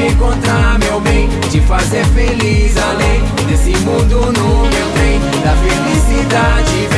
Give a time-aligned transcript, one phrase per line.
[0.00, 6.89] te encontrar, meu bem, te fazer feliz além desse mundo no meu bem, da felicidade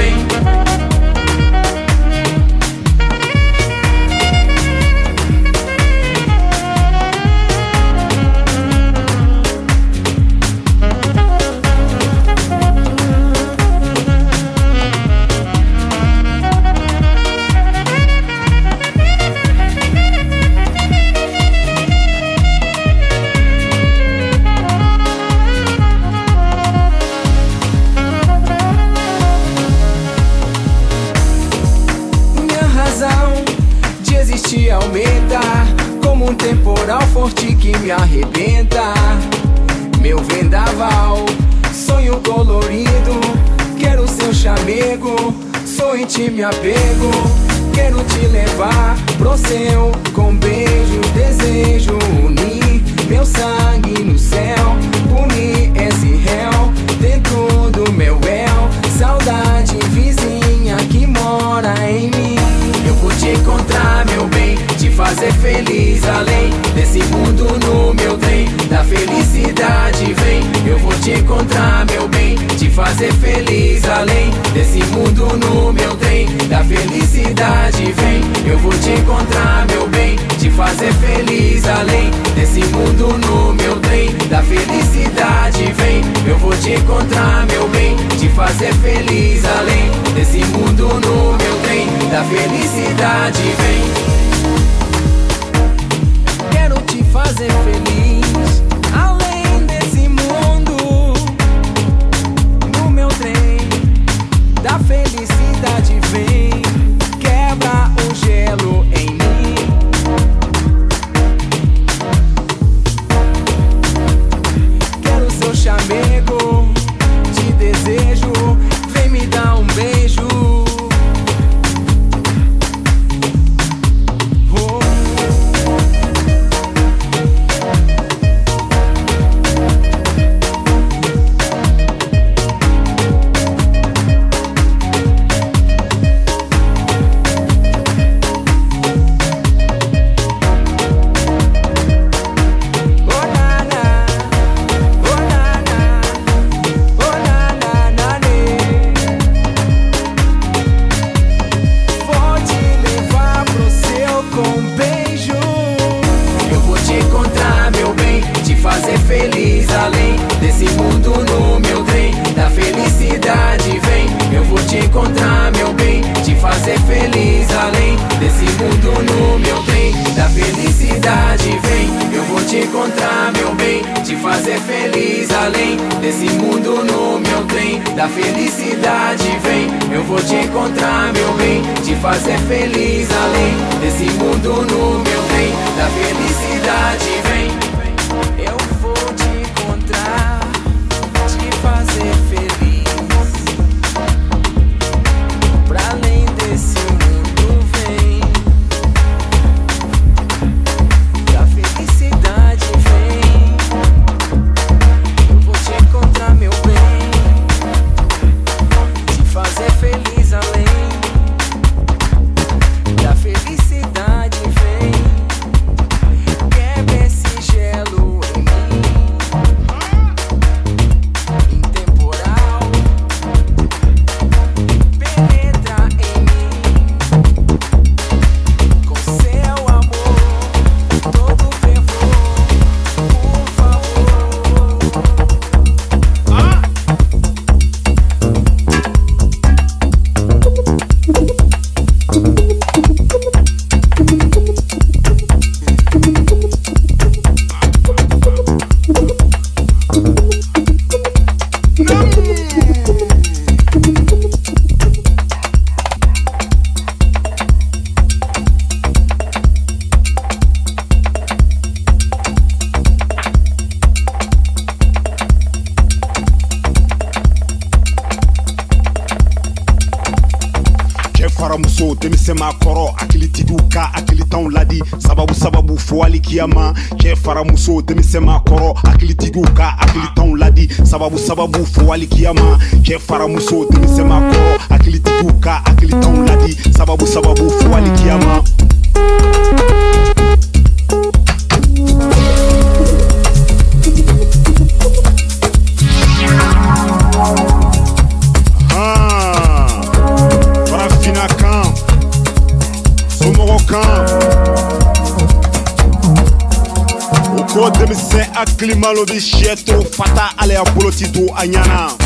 [92.33, 93.92] felicidade vem.
[175.43, 177.83] além desse mundo no meu trem.
[177.97, 184.63] Da felicidade vem, eu vou te encontrar meu bem Te fazer feliz além desse mundo
[184.71, 185.53] no meu trem.
[185.77, 187.22] Da felicidade vem
[281.93, 283.62] wali kiyama cɛ faramuso
[311.03, 312.02] ti to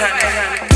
[0.00, 0.69] ya ya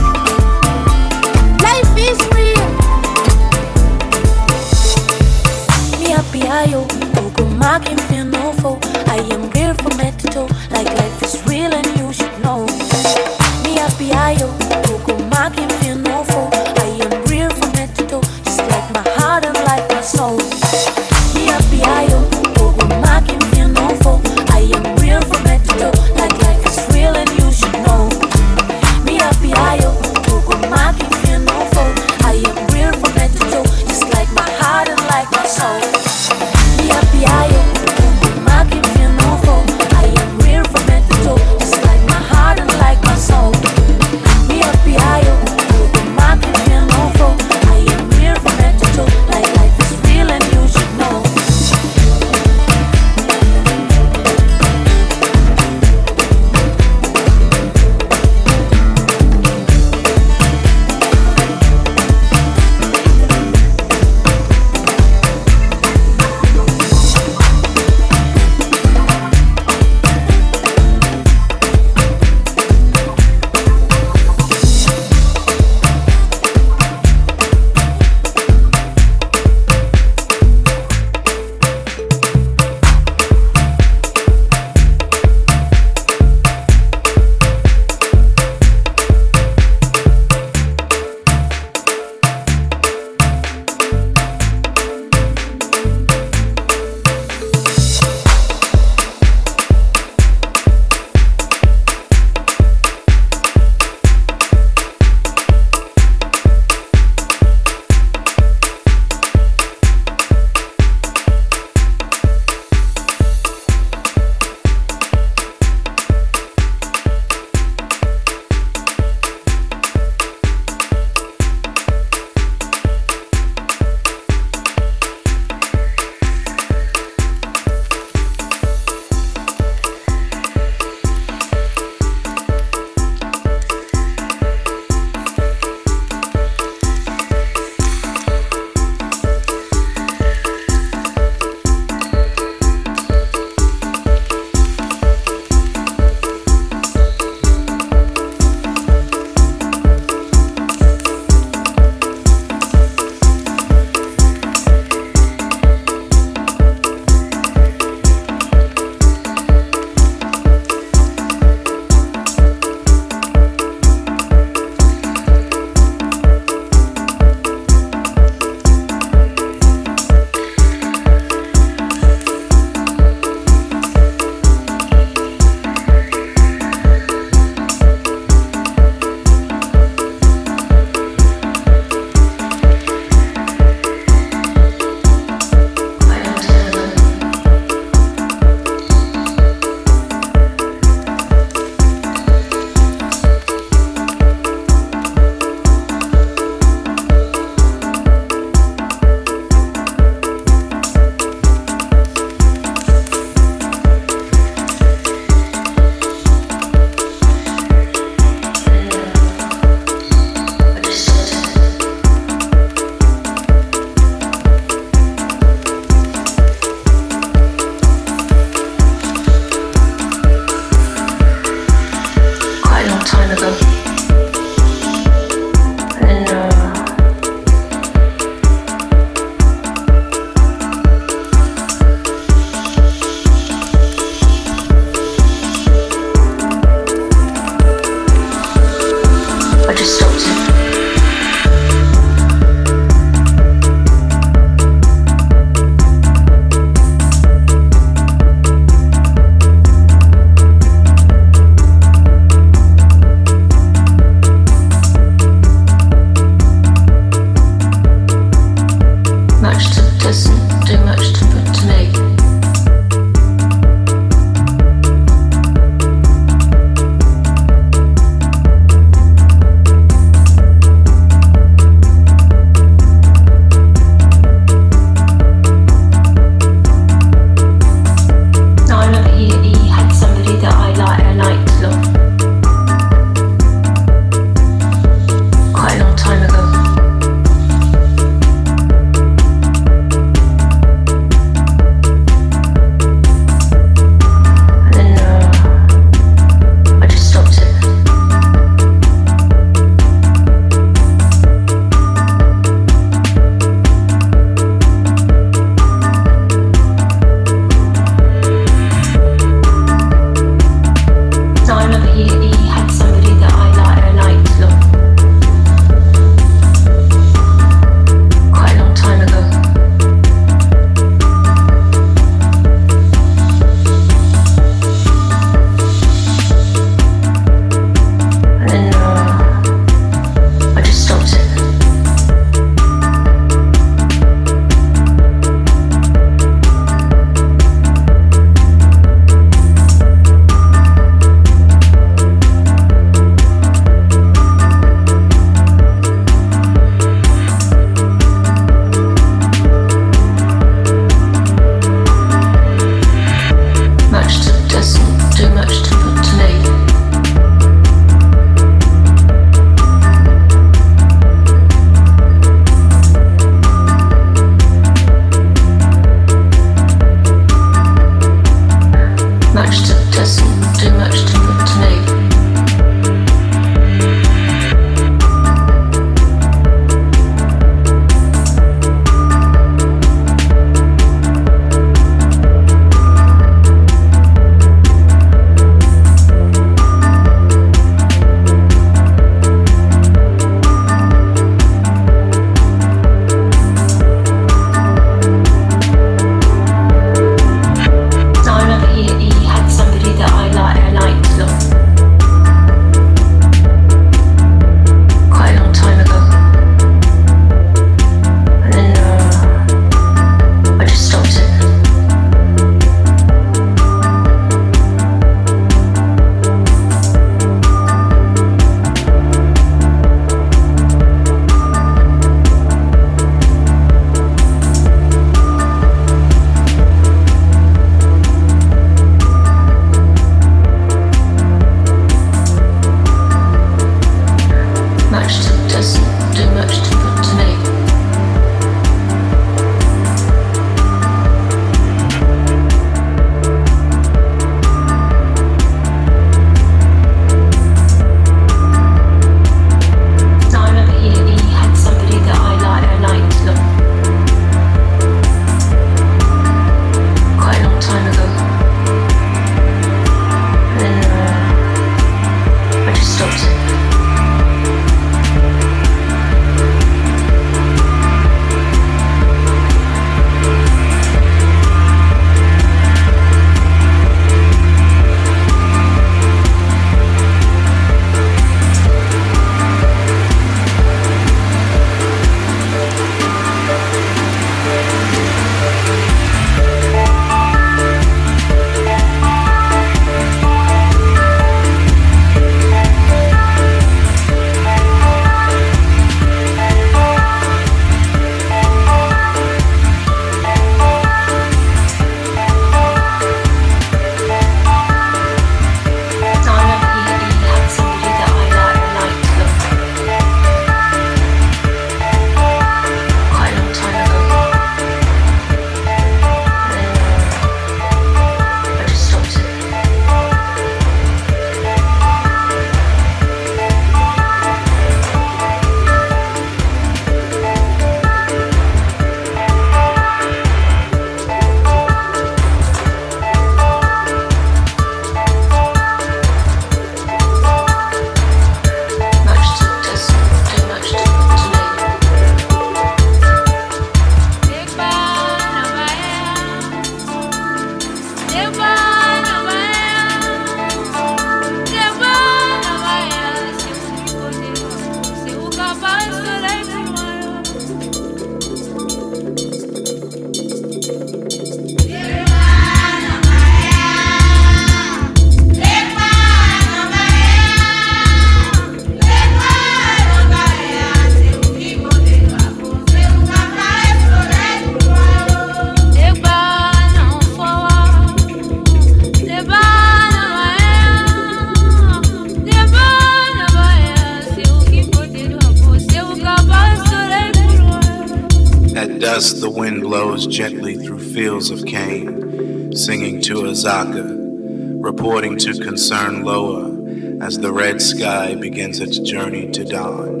[597.44, 600.00] red sky begins its journey to dawn.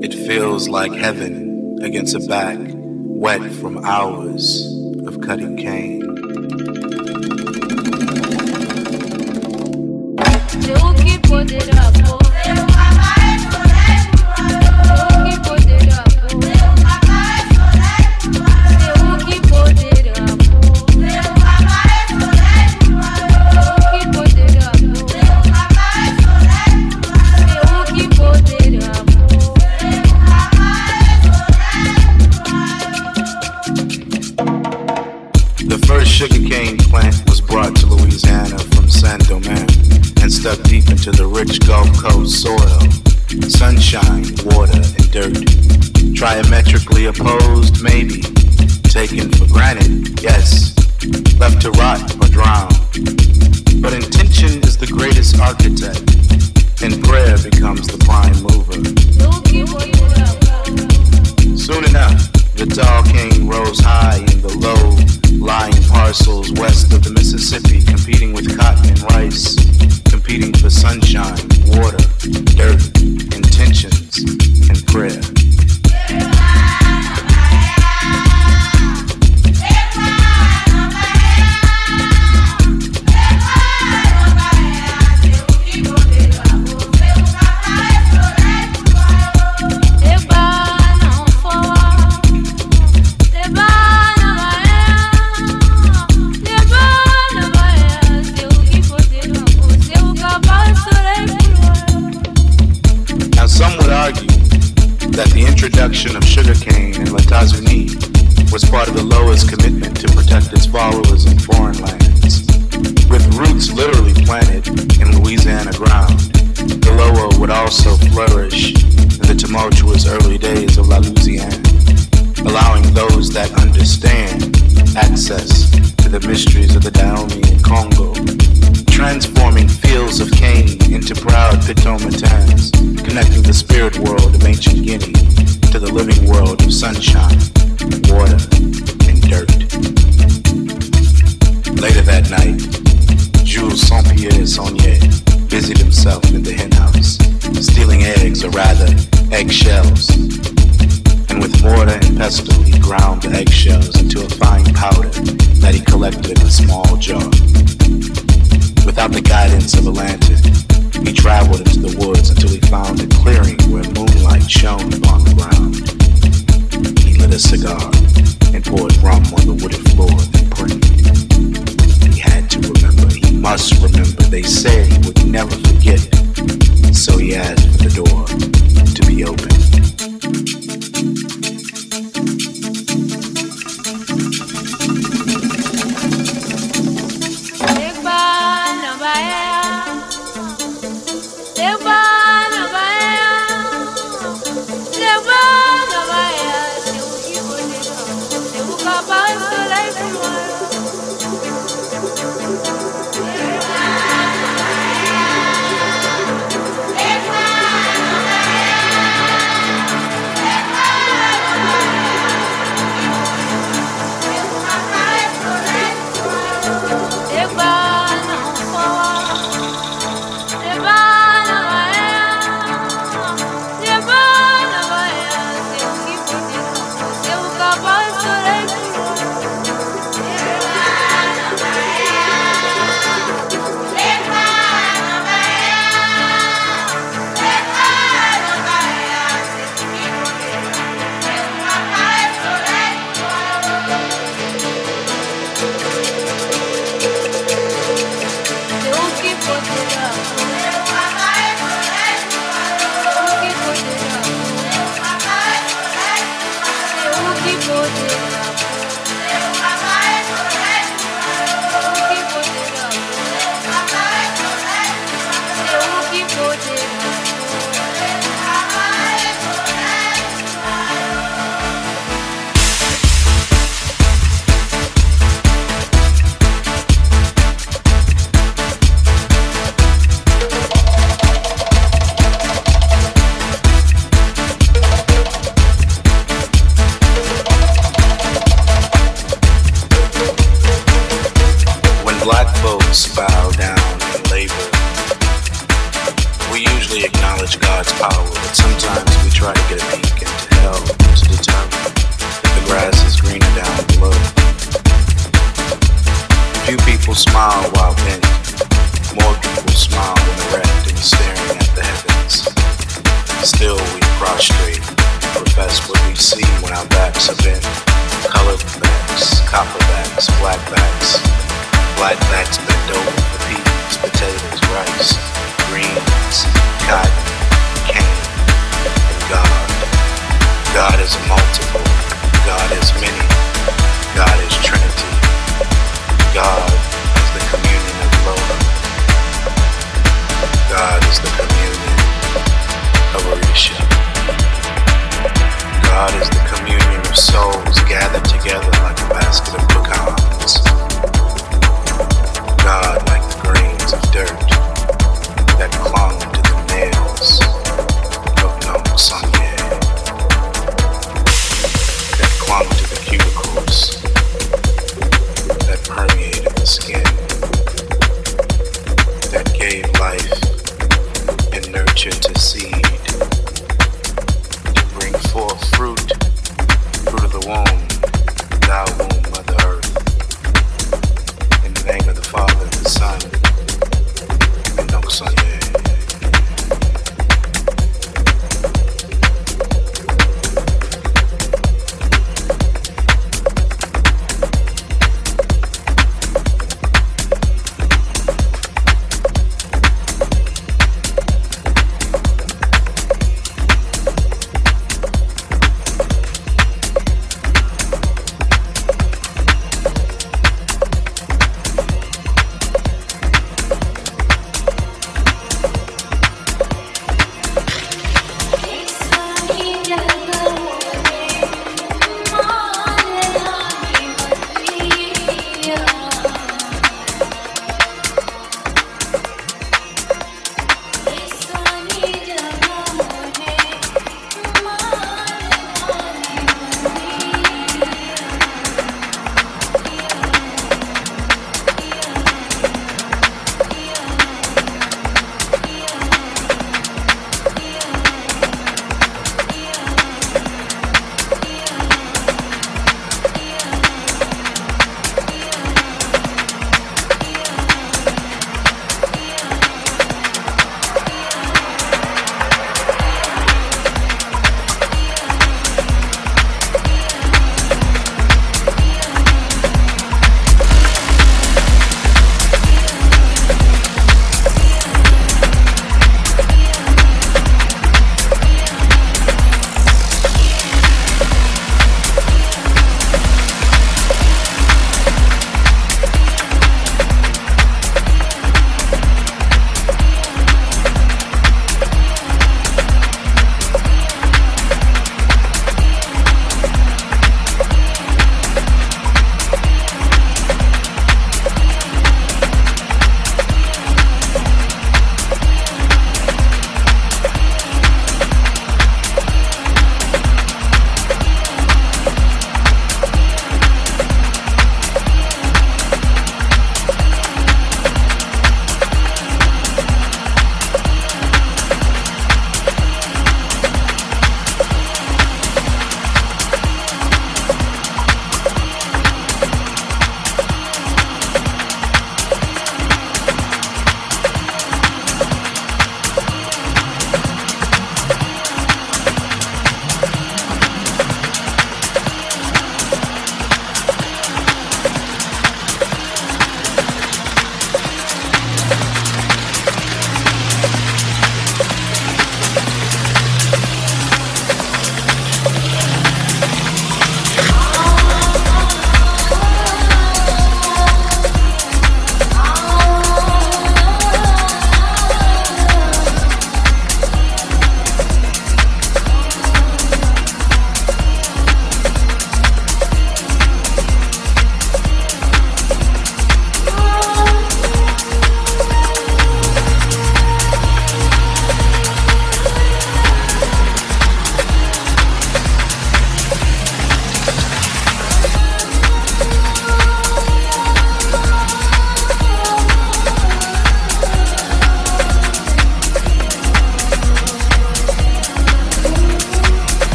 [0.00, 4.64] It feels like heaven against a back wet from hours
[5.08, 6.02] of cutting cane.
[10.96, 12.25] Taken for